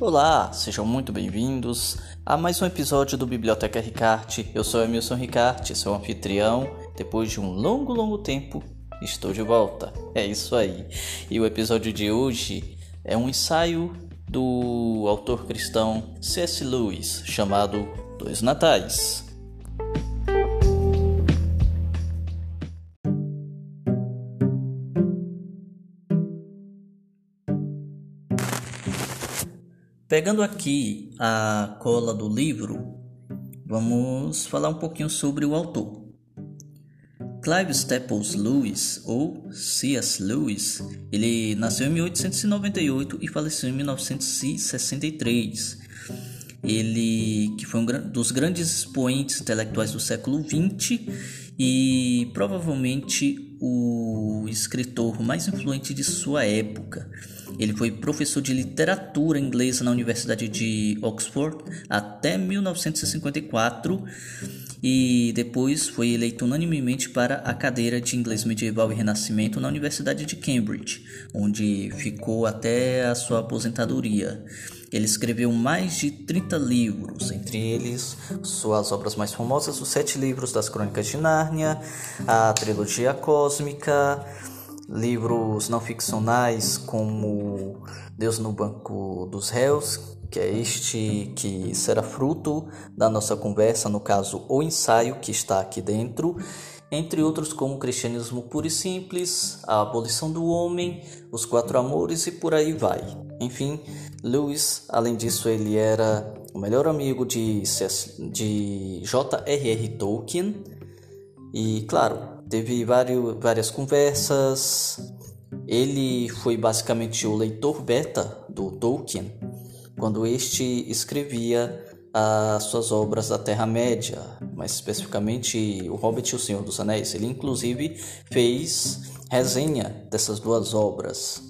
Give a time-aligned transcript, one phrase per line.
[0.00, 4.50] Olá, sejam muito bem-vindos a mais um episódio do Biblioteca Ricarte.
[4.54, 6.74] Eu sou Emilson Ricarte, seu anfitrião.
[6.96, 8.64] Depois de um longo, longo tempo,
[9.02, 9.92] estou de volta.
[10.14, 10.86] É isso aí.
[11.30, 13.92] E o episódio de hoje é um ensaio
[14.26, 16.64] do autor cristão C.S.
[16.64, 17.86] Lewis chamado
[18.18, 19.29] Dois Natais.
[30.10, 32.96] Pegando aqui a cola do livro,
[33.64, 36.04] vamos falar um pouquinho sobre o autor.
[37.40, 40.20] Clive Staples Lewis, ou C.S.
[40.20, 45.78] Lewis, ele nasceu em 1898 e faleceu em 1963.
[46.64, 51.02] Ele que foi um dos grandes expoentes intelectuais do século XX
[51.56, 57.08] e provavelmente o escritor mais influente de sua época.
[57.58, 61.58] Ele foi professor de literatura inglesa na Universidade de Oxford
[61.88, 64.02] até 1954
[64.82, 70.24] e depois foi eleito unanimemente para a cadeira de inglês medieval e renascimento na Universidade
[70.24, 74.42] de Cambridge, onde ficou até a sua aposentadoria.
[74.92, 80.52] Ele escreveu mais de 30 livros, entre eles suas obras mais famosas, os sete livros
[80.52, 81.80] das Crônicas de Nárnia,
[82.26, 84.24] a trilogia cósmica,
[84.88, 87.82] livros não ficcionais como
[88.18, 94.00] Deus no Banco dos Réus, que é este que será fruto da nossa conversa, no
[94.00, 96.36] caso, o ensaio que está aqui dentro,
[96.90, 102.26] entre outros como o cristianismo puro e simples, a abolição do homem, os quatro amores
[102.26, 103.00] e por aí vai.
[103.40, 103.80] Enfim,
[104.22, 107.62] Lewis, além disso, ele era o melhor amigo de,
[108.32, 109.88] de J.R.R.
[109.90, 110.64] Tolkien
[111.54, 114.98] e, claro, teve vários, várias conversas.
[115.66, 119.32] Ele foi basicamente o leitor beta do Tolkien
[119.98, 124.20] quando este escrevia as suas obras da Terra-média,
[124.54, 127.14] mais especificamente O Hobbit e o Senhor dos Anéis.
[127.14, 127.96] Ele, inclusive,
[128.30, 131.42] fez resenha dessas duas obras.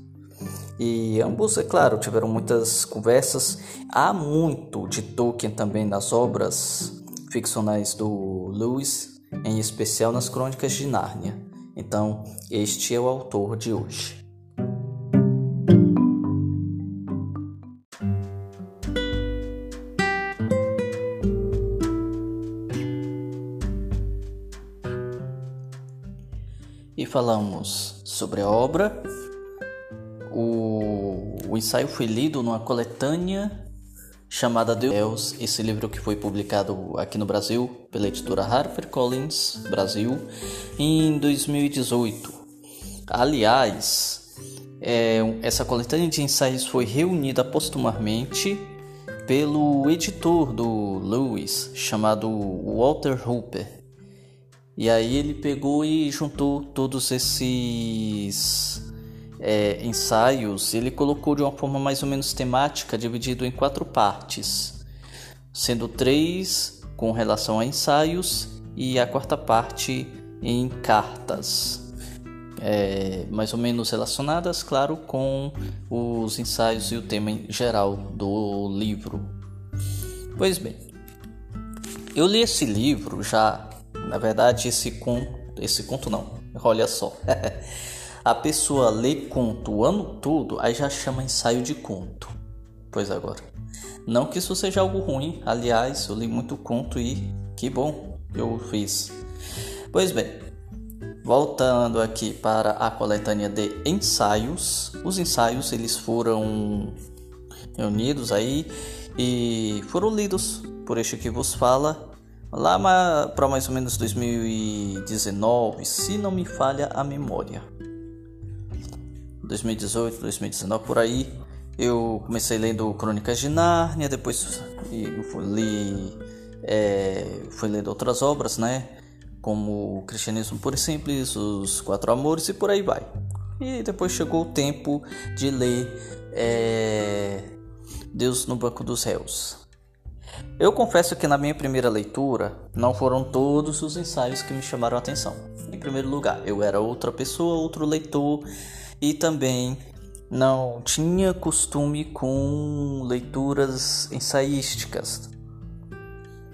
[0.79, 3.59] E ambos, é claro, tiveram muitas conversas.
[3.91, 6.93] Há muito de Tolkien também nas obras
[7.31, 11.37] ficcionais do Lewis em especial nas Crônicas de Nárnia.
[11.77, 14.20] Então, este é o autor de hoje.
[27.11, 29.03] Falamos sobre a obra.
[30.33, 33.67] O, o ensaio foi lido numa coletânea
[34.29, 40.19] chamada Deus, esse livro que foi publicado aqui no Brasil pela editora HarperCollins Brasil
[40.79, 42.33] em 2018.
[43.09, 44.37] Aliás,
[44.81, 48.57] é, essa coletânea de ensaios foi reunida postumamente
[49.27, 53.80] pelo editor do Lewis, chamado Walter Hooper.
[54.81, 58.83] E aí ele pegou e juntou todos esses
[59.39, 64.83] é, ensaios, ele colocou de uma forma mais ou menos temática, dividido em quatro partes,
[65.53, 70.09] sendo três com relação a ensaios e a quarta parte
[70.41, 71.93] em cartas,
[72.59, 75.53] é, mais ou menos relacionadas, claro, com
[75.91, 79.29] os ensaios e o tema geral do livro.
[80.39, 80.75] Pois bem,
[82.17, 83.69] eu li esse livro já,
[84.11, 86.27] na verdade, esse conto, esse conto não,
[86.65, 87.17] olha só.
[88.25, 92.29] A pessoa lê conto o ano todo, aí já chama ensaio de conto.
[92.91, 93.41] Pois agora.
[94.07, 98.59] Não que isso seja algo ruim, aliás, eu li muito conto e que bom eu
[98.59, 99.13] fiz.
[99.93, 100.27] Pois bem,
[101.25, 104.93] voltando aqui para a coletânea de ensaios.
[105.05, 106.93] Os ensaios eles foram
[107.77, 108.67] reunidos aí
[109.17, 112.10] e foram lidos por este que vos fala
[112.53, 117.63] lá para mais ou menos 2019, se não me falha a memória.
[119.43, 121.33] 2018, 2019 por aí.
[121.79, 126.19] Eu comecei lendo Crônicas de Nárnia, depois li,
[126.63, 128.89] é, fui lendo outras obras, né?
[129.41, 133.07] Como o Cristianismo Puro e Simples, Os Quatro Amores e por aí vai.
[133.61, 135.03] E depois chegou o tempo
[135.37, 135.89] de ler
[136.33, 137.43] é,
[138.13, 139.60] Deus no Banco dos Réus.
[140.59, 144.97] Eu confesso que na minha primeira leitura não foram todos os ensaios que me chamaram
[144.97, 145.35] a atenção.
[145.73, 148.45] Em primeiro lugar, eu era outra pessoa, outro leitor
[149.01, 149.79] e também
[150.31, 155.31] não tinha costume com leituras ensaísticas,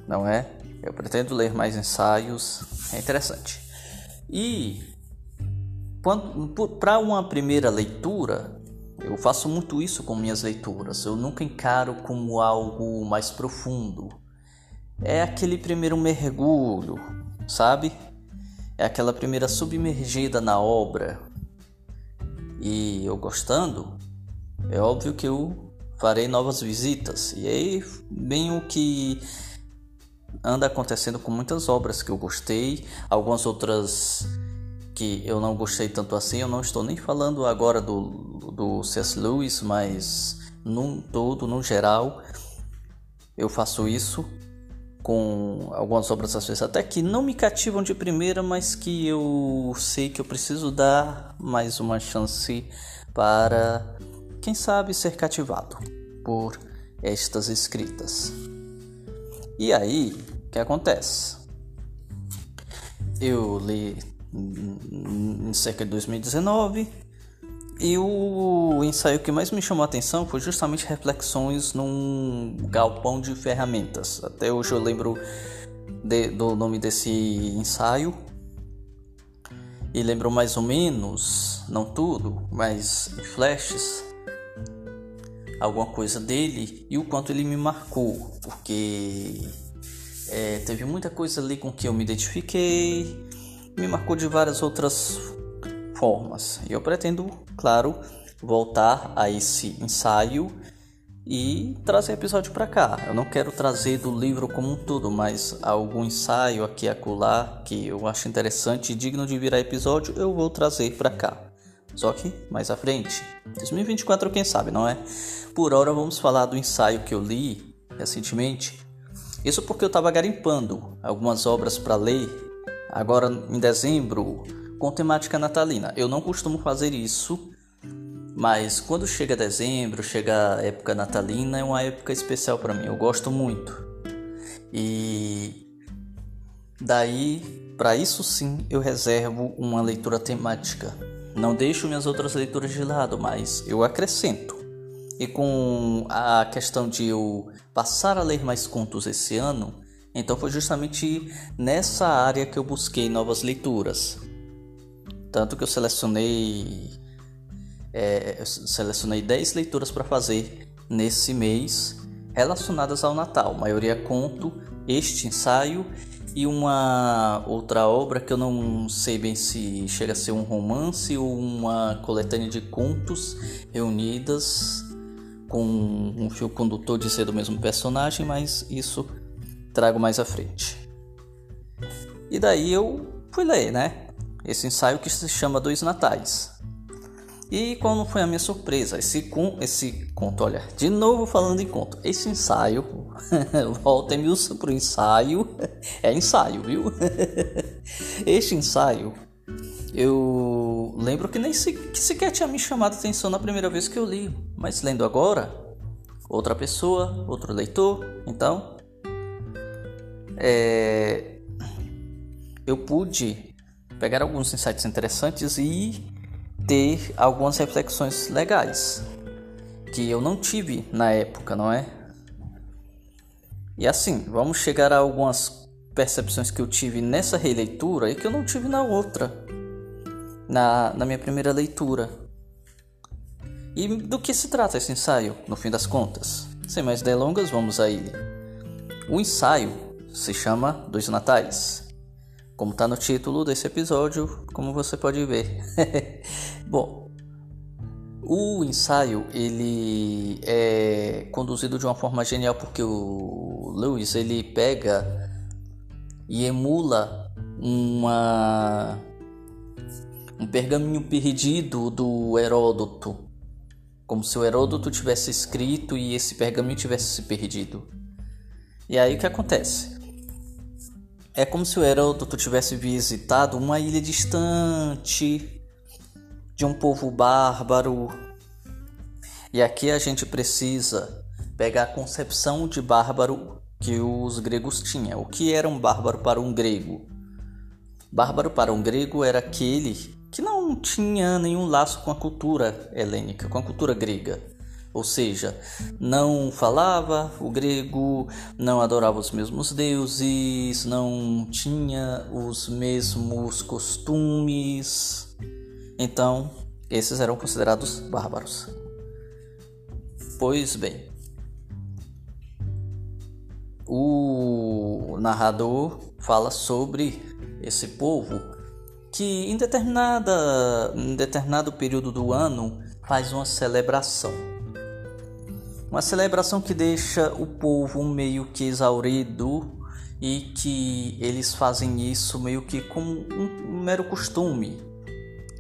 [0.07, 0.49] não é?
[0.83, 2.63] Eu pretendo ler mais ensaios,
[2.93, 3.61] é interessante.
[4.31, 4.95] E
[6.81, 8.61] para uma primeira leitura,
[9.01, 11.05] Eu faço muito isso com minhas leituras.
[11.05, 14.09] Eu nunca encaro como algo mais profundo.
[15.03, 16.97] É aquele primeiro mergulho,
[17.47, 17.93] sabe?
[18.79, 21.21] É aquela primeira submergida na obra.
[22.61, 23.97] E eu gostando,
[24.71, 27.35] é óbvio que eu farei novas visitas.
[27.37, 29.21] E aí, bem o que
[30.43, 34.27] anda acontecendo com muitas obras que eu gostei, algumas outras
[34.97, 36.39] que eu não gostei tanto assim.
[36.39, 39.21] Eu não estou nem falando agora do, do C.S.
[39.21, 42.23] Lewis, mas num todo, no geral,
[43.37, 44.25] eu faço isso
[45.03, 49.73] com algumas obras às vezes até que não me cativam de primeira, mas que eu
[49.77, 52.65] sei que eu preciso dar mais uma chance
[53.15, 53.97] para,
[54.41, 55.77] quem sabe, ser cativado
[56.25, 56.59] por
[57.03, 58.33] estas escritas.
[59.59, 60.13] E aí,
[60.47, 61.37] o que acontece?
[63.21, 64.16] Eu li
[64.91, 66.89] em cerca de 2019.
[67.79, 73.35] E o ensaio que mais me chamou a atenção foi justamente reflexões num galpão de
[73.35, 74.23] ferramentas.
[74.25, 75.19] Até hoje eu lembro
[76.03, 78.15] de, do nome desse ensaio.
[79.93, 84.05] E lembro mais ou menos, não tudo, mas em flashes,
[85.61, 88.31] alguma coisa dele e o quanto ele me marcou.
[88.43, 89.41] Porque
[90.29, 93.27] é, teve muita coisa ali com que eu me identifiquei
[93.77, 95.21] me marcou de várias outras
[95.95, 96.61] formas.
[96.69, 97.95] E eu pretendo, claro,
[98.43, 100.51] voltar a esse ensaio
[101.27, 102.99] e trazer episódio para cá.
[103.07, 107.89] Eu não quero trazer do livro como um todo, mas algum ensaio aqui acolá que
[107.89, 111.37] eu acho interessante e digno de virar episódio, eu vou trazer para cá.
[111.95, 113.23] Só que mais à frente,
[113.59, 114.97] 2024 quem sabe, não é?
[115.55, 118.79] Por hora vamos falar do ensaio que eu li recentemente.
[119.45, 122.46] Isso porque eu estava garimpando algumas obras para ler
[122.91, 124.45] agora em dezembro
[124.79, 125.93] com temática natalina.
[125.97, 127.51] Eu não costumo fazer isso,
[128.35, 132.87] mas quando chega dezembro, chega a época natalina, é uma época especial para mim.
[132.87, 133.75] Eu gosto muito.
[134.73, 135.67] E
[136.81, 140.95] daí, para isso sim, eu reservo uma leitura temática.
[141.35, 144.57] Não deixo minhas outras leituras de lado, mas eu acrescento.
[145.19, 149.75] E com a questão de eu passar a ler mais contos esse ano,
[150.19, 154.19] então foi justamente nessa área que eu busquei novas leituras.
[155.31, 156.91] Tanto que eu selecionei
[157.93, 161.97] é, eu selecionei 10 leituras para fazer nesse mês
[162.35, 164.53] relacionadas ao Natal, maioria conto,
[164.87, 165.87] este ensaio
[166.35, 171.17] e uma outra obra que eu não sei bem se chega a ser um romance
[171.17, 173.37] ou uma coletânea de contos
[173.73, 174.85] reunidas
[175.49, 179.07] com um fio condutor de ser do mesmo personagem, mas isso
[179.77, 180.89] trago mais à frente.
[182.31, 184.07] E daí eu fui ler, né?
[184.43, 186.51] Esse ensaio que se chama Dois Natais.
[187.51, 188.99] E qual não foi a minha surpresa?
[188.99, 193.13] Esse, com, esse conto, olha, de novo falando em conto, esse ensaio,
[193.85, 195.47] voltem-me para o ensaio,
[196.03, 196.85] é ensaio, viu?
[198.25, 199.13] este ensaio,
[199.93, 203.89] eu lembro que nem se, que sequer tinha me chamado a atenção na primeira vez
[203.89, 205.55] que eu li, mas lendo agora,
[206.29, 208.76] outra pessoa, outro leitor, então
[210.37, 211.39] é,
[212.67, 213.55] eu pude
[213.99, 216.05] pegar alguns insights interessantes e
[216.67, 219.03] ter algumas reflexões legais
[219.95, 221.87] que eu não tive na época, não é?
[223.79, 228.31] E assim, vamos chegar a algumas percepções que eu tive nessa releitura e que eu
[228.31, 229.33] não tive na outra,
[230.49, 232.11] na, na minha primeira leitura.
[233.75, 236.47] E do que se trata esse ensaio, no fim das contas?
[236.67, 238.11] Sem mais delongas, vamos a ele.
[239.09, 239.86] O ensaio
[240.17, 241.87] se chama Dos Natais.
[242.57, 245.61] Como está no título desse episódio, como você pode ver.
[246.67, 247.11] Bom,
[248.23, 255.07] o ensaio ele é conduzido de uma forma genial porque o Lewis ele pega
[256.27, 257.31] e emula
[257.61, 258.99] uma
[260.41, 263.19] um pergaminho perdido do Heródoto,
[264.07, 267.87] como se o Heródoto tivesse escrito e esse pergaminho tivesse se perdido.
[268.89, 269.96] E aí o que acontece?
[271.37, 275.61] É como se o Heródoto tivesse visitado uma ilha distante
[276.55, 278.09] de um povo bárbaro.
[279.53, 281.23] E aqui a gente precisa
[281.55, 285.21] pegar a concepção de bárbaro que os gregos tinham.
[285.21, 287.07] O que era um bárbaro para um grego?
[288.11, 289.95] Bárbaro para um grego era aquele
[290.33, 294.56] que não tinha nenhum laço com a cultura helênica, com a cultura grega
[294.97, 295.55] ou seja,
[296.01, 305.37] não falava o grego, não adorava os mesmos deuses, não tinha os mesmos costumes.
[305.99, 306.51] Então,
[306.89, 308.71] esses eram considerados bárbaros.
[310.39, 311.11] Pois bem,
[313.87, 317.23] o narrador fala sobre
[317.61, 318.41] esse povo
[319.13, 324.56] que em, determinada, em determinado período do ano faz uma celebração.
[325.91, 329.71] Uma celebração que deixa o povo meio que exaurido
[330.21, 334.81] e que eles fazem isso meio que como um mero costume.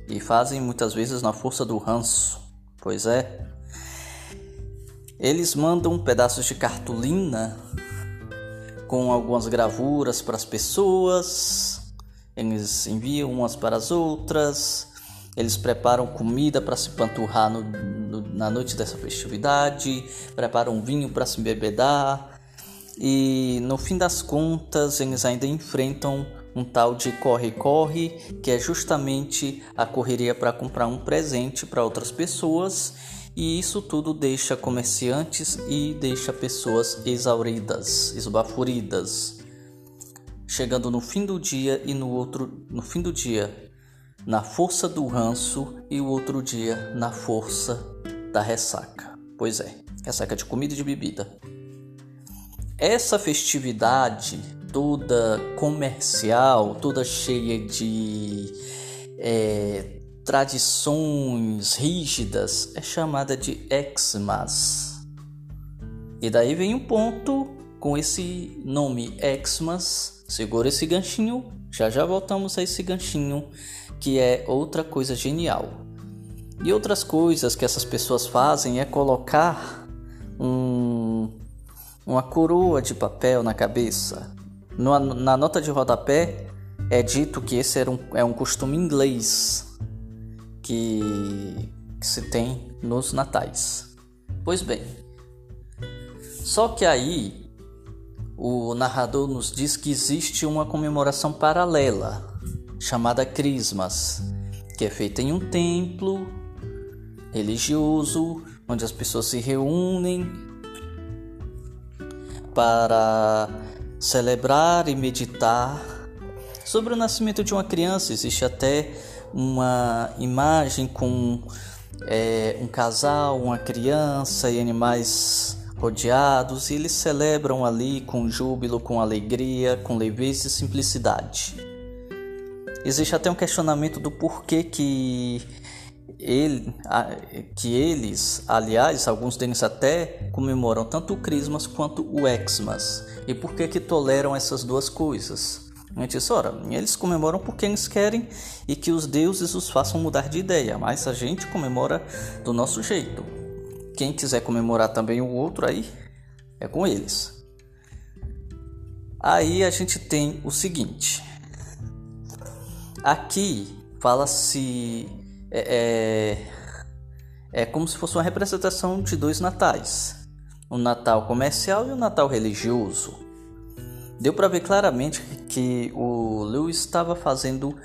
[0.08, 2.40] E fazem muitas vezes na força do ranço.
[2.80, 3.46] Pois é,
[5.18, 7.56] eles mandam pedaços de cartolina
[8.86, 11.80] com algumas gravuras para as pessoas,
[12.36, 14.88] eles enviam umas para as outras,
[15.36, 21.26] eles preparam comida para se panturrar no, no, na noite dessa festividade, preparam vinho para
[21.26, 22.40] se bebedar
[22.98, 28.08] e no fim das contas eles ainda enfrentam um tal de corre-corre,
[28.42, 32.94] que é justamente a correria para comprar um presente para outras pessoas
[33.36, 39.40] e isso tudo deixa comerciantes e deixa pessoas exauridas, esbaforidas.
[40.48, 43.65] Chegando no fim do dia e no outro no fim do dia
[44.26, 47.86] na força do ranço e o outro dia na força
[48.32, 49.16] da ressaca.
[49.38, 51.38] Pois é, ressaca de comida e de bebida.
[52.76, 54.40] Essa festividade
[54.72, 58.52] toda comercial, toda cheia de
[59.18, 63.60] é, tradições rígidas é chamada de
[63.96, 65.06] Xmas.
[66.20, 70.24] E daí vem um ponto com esse nome Xmas.
[70.28, 73.48] Segura esse ganchinho, já já voltamos a esse ganchinho
[74.00, 75.68] que é outra coisa genial.
[76.64, 79.86] E outras coisas que essas pessoas fazem é colocar
[80.38, 81.30] um,
[82.06, 84.34] uma coroa de papel na cabeça.
[84.78, 86.46] Na, na nota de rodapé
[86.90, 89.76] é dito que esse era um, é um costume inglês
[90.62, 91.00] que,
[92.00, 93.96] que se tem nos natais.
[94.44, 94.82] Pois bem,
[96.44, 97.50] só que aí
[98.36, 102.35] o narrador nos diz que existe uma comemoração paralela
[102.78, 104.22] chamada Christmas,
[104.76, 106.26] que é feita em um templo
[107.32, 110.30] religioso onde as pessoas se reúnem
[112.54, 113.48] para
[114.00, 115.80] celebrar e meditar
[116.64, 118.12] sobre o nascimento de uma criança.
[118.12, 118.92] Existe até
[119.32, 121.42] uma imagem com
[122.06, 129.00] é, um casal, uma criança e animais rodeados, e eles celebram ali com júbilo, com
[129.00, 131.75] alegria, com leveza e simplicidade.
[132.86, 135.42] Existe até um questionamento do porquê que
[136.20, 136.72] ele,
[137.56, 143.04] que eles, aliás, alguns deles até comemoram tanto o Christmas quanto o Xmas.
[143.26, 145.68] E por que que toleram essas duas coisas?
[145.96, 148.28] Antes, ora, eles comemoram porque eles querem
[148.68, 152.06] e que os deuses os façam mudar de ideia, mas a gente comemora
[152.44, 153.24] do nosso jeito.
[153.96, 155.84] Quem quiser comemorar também o outro aí,
[156.60, 157.44] é com eles.
[159.18, 161.25] Aí a gente tem o seguinte:
[163.06, 163.68] aqui
[164.00, 165.08] fala-se.
[165.48, 166.42] É,
[167.52, 170.28] é, é como se fosse uma representação de dois natais:
[170.68, 173.24] o Natal comercial e o Natal religioso.
[174.18, 177.76] Deu para ver claramente que o Lewis estava fazendo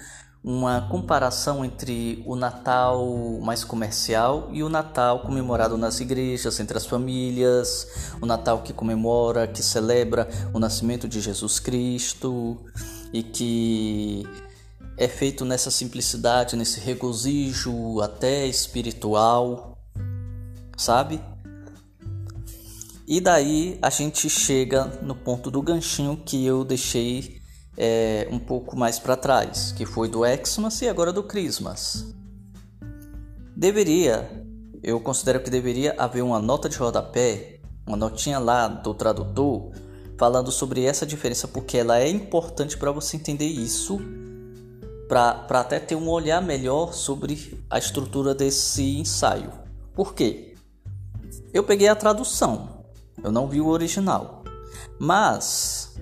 [0.43, 3.05] uma comparação entre o Natal
[3.41, 9.45] mais comercial e o Natal comemorado nas igrejas, entre as famílias, o Natal que comemora,
[9.45, 12.57] que celebra o nascimento de Jesus Cristo
[13.13, 14.25] e que
[15.01, 19.75] é feito nessa simplicidade, nesse regozijo até espiritual,
[20.77, 21.19] sabe?
[23.07, 27.41] E daí a gente chega no ponto do ganchinho que eu deixei
[27.75, 32.05] é, um pouco mais para trás, que foi do Xmas e agora do Christmas.
[33.57, 34.45] Deveria,
[34.83, 39.71] eu considero que deveria haver uma nota de rodapé, uma notinha lá do tradutor,
[40.15, 43.99] falando sobre essa diferença, porque ela é importante para você entender isso,
[45.11, 49.51] para até ter um olhar melhor sobre a estrutura desse ensaio.
[49.93, 50.55] Por quê?
[51.53, 52.85] Eu peguei a tradução,
[53.21, 54.41] eu não vi o original.
[54.97, 55.97] Mas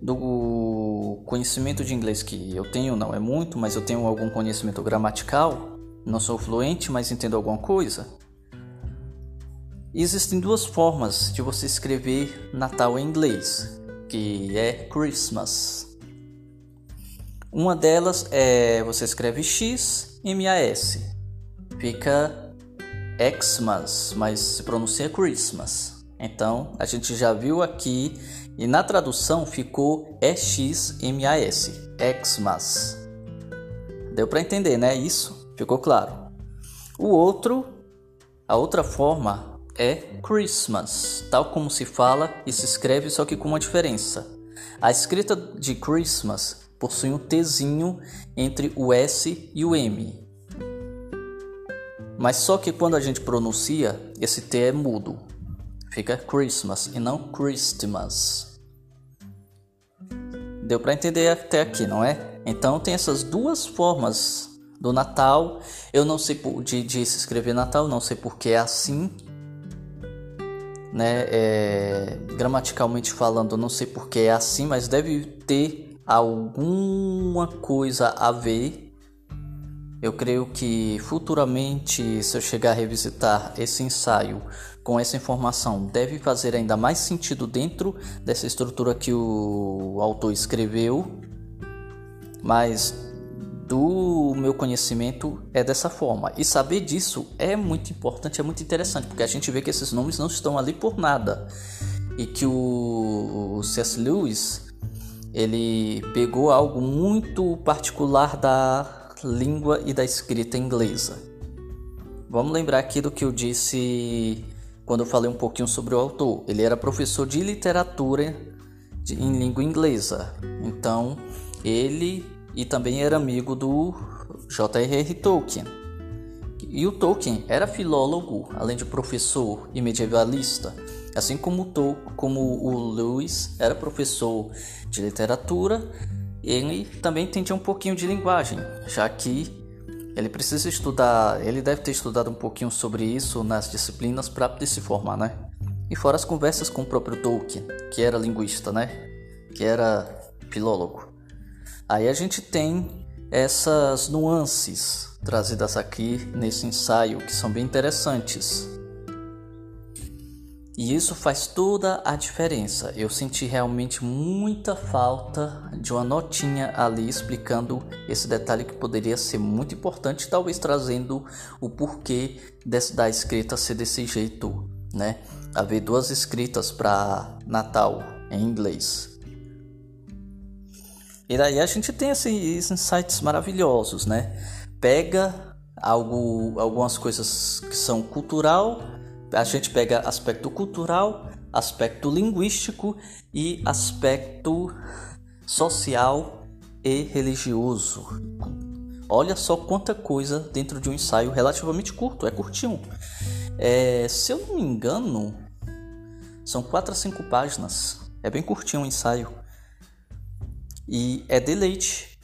[0.00, 4.84] do conhecimento de inglês que eu tenho não é muito, mas eu tenho algum conhecimento
[4.84, 5.76] gramatical.
[6.06, 8.06] Não sou fluente, mas entendo alguma coisa.
[9.92, 15.87] Existem duas formas de você escrever Natal em inglês, que é Christmas.
[17.50, 21.02] Uma delas é você escreve X M A S.
[21.80, 22.54] Fica
[23.40, 26.04] Xmas, mas se pronuncia Christmas.
[26.18, 28.20] Então, a gente já viu aqui
[28.58, 31.72] e na tradução ficou EXMAS,
[32.22, 32.98] Xmas.
[34.14, 34.94] Deu para entender, né?
[34.94, 36.28] Isso ficou claro.
[36.98, 37.64] O outro,
[38.46, 43.48] a outra forma é Christmas, tal como se fala e se escreve, só que com
[43.48, 44.26] uma diferença.
[44.82, 47.98] A escrita de Christmas possui um Tzinho
[48.36, 50.28] entre o S e o M.
[52.18, 55.18] Mas só que quando a gente pronuncia, esse T é mudo.
[55.92, 58.58] Fica Christmas e não Christmas.
[60.64, 62.40] Deu para entender até aqui, não é?
[62.44, 64.48] Então tem essas duas formas
[64.80, 65.60] do Natal.
[65.92, 69.10] Eu não sei por, de, de se escrever Natal, não sei porque é assim.
[70.92, 71.26] Né?
[71.30, 78.94] É, gramaticalmente falando, não sei porque é assim, mas deve ter alguma coisa a ver.
[80.00, 84.40] Eu creio que futuramente, se eu chegar a revisitar esse ensaio
[84.82, 91.20] com essa informação, deve fazer ainda mais sentido dentro dessa estrutura que o autor escreveu.
[92.42, 92.94] Mas
[93.66, 96.32] do meu conhecimento é dessa forma.
[96.38, 99.92] E saber disso é muito importante, é muito interessante, porque a gente vê que esses
[99.92, 101.48] nomes não estão ali por nada.
[102.16, 104.00] E que o, C.S.
[104.00, 104.67] Lewis
[105.38, 111.16] ele pegou algo muito particular da língua e da escrita inglesa.
[112.28, 114.44] Vamos lembrar aqui do que eu disse
[114.84, 116.42] quando eu falei um pouquinho sobre o autor.
[116.48, 118.36] Ele era professor de literatura
[119.00, 120.34] de, em língua inglesa.
[120.64, 121.16] Então,
[121.64, 122.26] ele
[122.56, 123.94] e também era amigo do
[124.48, 125.14] J.R.R.
[125.14, 125.64] Tolkien.
[126.68, 130.74] E o Tolkien era filólogo, além de professor e medievalista,
[131.18, 134.50] assim como, Tol como o Lewis era professor
[134.88, 135.90] de literatura,
[136.42, 139.52] ele também entendia um pouquinho de linguagem, já que
[140.16, 144.66] ele precisa estudar, ele deve ter estudado um pouquinho sobre isso nas disciplinas para poder
[144.66, 145.32] se formar, né?
[145.90, 148.90] E fora as conversas com o próprio Tolkien, que era linguista, né?
[149.54, 151.08] Que era filólogo.
[151.88, 158.68] Aí a gente tem essas nuances trazidas aqui nesse ensaio que são bem interessantes.
[160.78, 162.92] E isso faz toda a diferença.
[162.94, 169.38] Eu senti realmente muita falta de uma notinha ali explicando esse detalhe que poderia ser
[169.38, 171.24] muito importante, talvez trazendo
[171.60, 175.18] o porquê desse, da escrita ser desse jeito, né?
[175.52, 179.18] Haver duas escritas para Natal em inglês.
[181.28, 184.32] E daí a gente tem esses insights maravilhosos, né?
[184.80, 188.80] Pega algo, algumas coisas que são cultural,
[189.32, 192.96] a gente pega aspecto cultural, aspecto linguístico
[193.32, 194.74] e aspecto
[195.46, 196.46] social
[196.84, 198.06] e religioso.
[199.08, 202.80] Olha só quanta coisa dentro de um ensaio relativamente curto, é curtinho.
[203.58, 205.34] É, se eu não me engano,
[206.44, 208.00] são 4 a 5 páginas.
[208.22, 209.32] É bem curtinho o ensaio
[210.86, 212.18] e é deleite.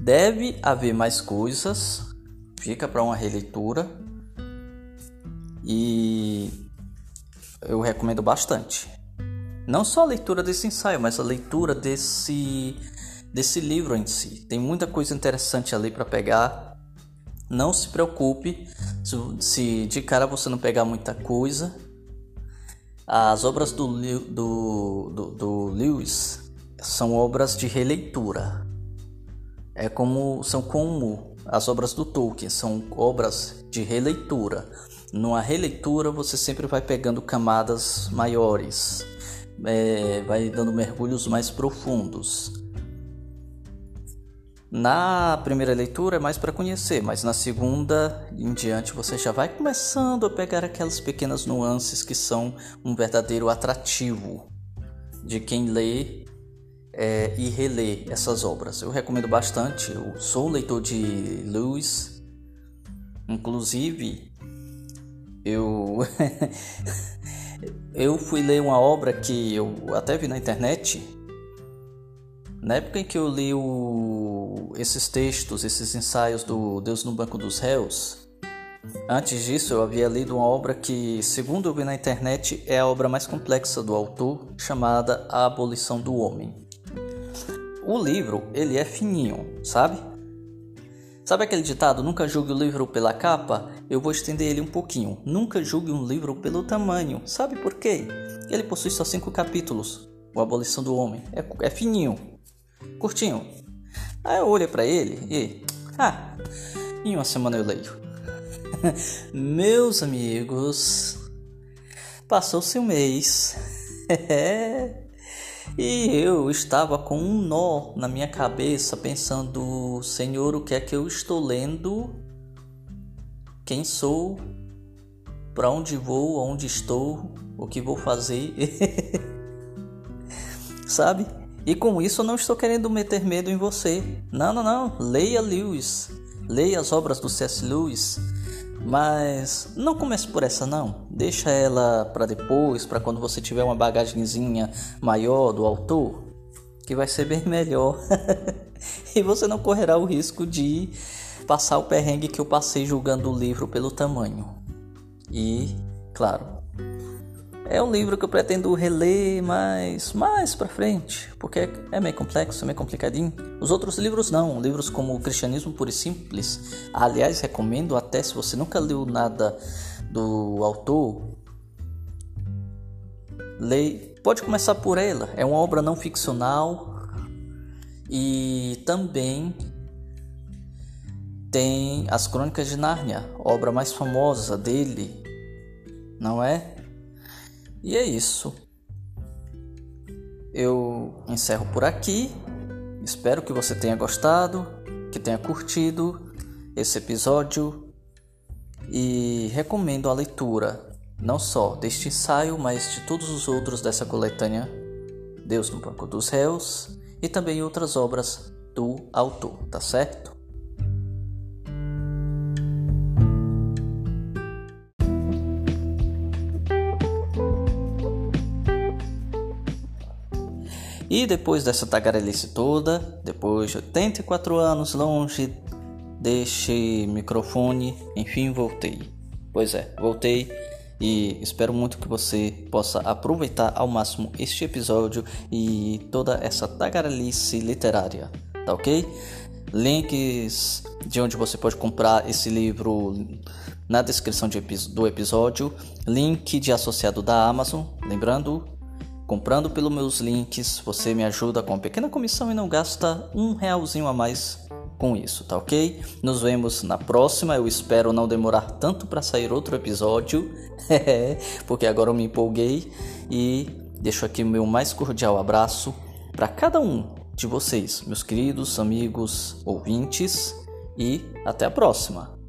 [0.00, 2.14] Deve haver mais coisas,
[2.60, 4.03] fica para uma releitura
[5.64, 6.50] e
[7.62, 8.88] eu recomendo bastante.
[9.66, 12.76] Não só a leitura desse ensaio, mas a leitura desse
[13.32, 14.46] desse livro em si.
[14.48, 16.78] Tem muita coisa interessante ali para pegar.
[17.50, 18.68] Não se preocupe
[19.02, 21.74] se, se, de cara você não pegar muita coisa.
[23.06, 23.88] As obras do,
[24.20, 28.64] do, do, do Lewis são obras de releitura.
[29.74, 34.70] É como são como as obras do Tolkien, são obras de releitura.
[35.14, 39.06] Numa releitura você sempre vai pegando camadas maiores,
[39.64, 42.52] é, vai dando mergulhos mais profundos.
[44.68, 49.48] Na primeira leitura é mais para conhecer, mas na segunda em diante você já vai
[49.48, 52.52] começando a pegar aquelas pequenas nuances que são
[52.84, 54.48] um verdadeiro atrativo
[55.22, 56.24] de quem lê
[56.92, 58.82] é, e reler essas obras.
[58.82, 59.92] Eu recomendo bastante.
[59.92, 62.20] Eu sou leitor de Lewis,
[63.28, 64.33] inclusive
[65.44, 65.98] eu
[67.94, 71.02] eu fui ler uma obra que eu até vi na internet.
[72.62, 77.36] Na época em que eu li o, esses textos, esses ensaios do Deus no Banco
[77.36, 78.26] dos Réus,
[79.06, 82.86] antes disso eu havia lido uma obra que, segundo eu vi na internet, é a
[82.86, 86.54] obra mais complexa do autor, chamada A Abolição do Homem.
[87.86, 90.13] O livro, ele é fininho, sabe?
[91.24, 93.70] Sabe aquele ditado, nunca julgue o livro pela capa?
[93.88, 95.22] Eu vou estender ele um pouquinho.
[95.24, 97.22] Nunca julgue um livro pelo tamanho.
[97.24, 98.06] Sabe por quê?
[98.50, 100.06] Ele possui só cinco capítulos.
[100.34, 101.24] O Abolição do Homem.
[101.32, 102.18] É, é fininho.
[102.98, 103.46] Curtinho.
[104.22, 105.64] Aí eu olhei para ele e...
[105.98, 106.36] Ah,
[107.04, 107.96] em uma semana eu leio.
[109.32, 111.18] Meus amigos...
[112.28, 113.56] Passou-se um mês.
[115.76, 120.94] E eu estava com um nó na minha cabeça, pensando: Senhor, o que é que
[120.94, 122.10] eu estou lendo?
[123.64, 124.38] Quem sou?
[125.54, 128.52] para onde vou, onde estou, o que vou fazer.
[130.86, 131.26] Sabe?
[131.64, 134.02] E com isso eu não estou querendo meter medo em você.
[134.30, 134.96] Não, não, não.
[134.98, 136.10] Leia Lewis.
[136.46, 137.64] Leia as obras do C.S.
[137.64, 138.18] Lewis.
[138.84, 141.06] Mas não comece por essa não.
[141.10, 144.70] Deixa ela para depois, para quando você tiver uma bagagenzinha
[145.00, 146.22] maior do autor,
[146.86, 147.98] que vai ser bem melhor.
[149.14, 150.90] e você não correrá o risco de
[151.46, 154.54] passar o perrengue que eu passei julgando o livro pelo tamanho.
[155.30, 155.74] E,
[156.12, 156.53] claro,
[157.66, 162.64] é um livro que eu pretendo reler mais, mais pra frente, porque é meio complexo,
[162.64, 163.32] é meio complicadinho.
[163.60, 166.88] Os outros livros não, livros como o Cristianismo Puro e Simples.
[166.92, 169.56] Aliás, recomendo até se você nunca leu nada
[170.10, 171.22] do autor,
[173.58, 175.30] leia, pode começar por ela.
[175.36, 177.08] É uma obra não ficcional
[178.10, 179.54] e também
[181.50, 185.22] tem As Crônicas de Nárnia, obra mais famosa dele,
[186.20, 186.73] não é?
[187.84, 188.54] E é isso.
[190.54, 192.30] Eu encerro por aqui.
[193.04, 194.66] Espero que você tenha gostado,
[195.12, 196.32] que tenha curtido
[196.74, 197.92] esse episódio
[198.88, 204.66] e recomendo a leitura não só deste ensaio, mas de todos os outros dessa coletânea
[205.44, 206.88] Deus no Banco dos Réus
[207.20, 210.33] e também outras obras do autor, tá certo?
[221.14, 225.56] E depois dessa tagarelice toda, depois de 84 anos longe
[226.18, 228.98] deste microfone, enfim voltei.
[229.52, 230.50] Pois é, voltei
[231.00, 237.60] e espero muito que você possa aproveitar ao máximo este episódio e toda essa tagarelice
[237.60, 238.28] literária,
[238.66, 239.08] tá ok?
[239.72, 243.14] Links de onde você pode comprar esse livro
[243.88, 245.72] na descrição de, do episódio,
[246.08, 248.73] link de associado da Amazon, lembrando
[249.26, 254.06] Comprando pelos meus links, você me ajuda com pequena comissão e não gasta um realzinho
[254.06, 256.02] a mais com isso, tá ok?
[256.22, 257.56] Nos vemos na próxima.
[257.56, 260.54] Eu espero não demorar tanto para sair outro episódio,
[261.66, 262.92] porque agora eu me empolguei
[263.30, 265.94] e deixo aqui meu mais cordial abraço
[266.32, 270.54] para cada um de vocês, meus queridos amigos ouvintes,
[270.96, 272.43] e até a próxima.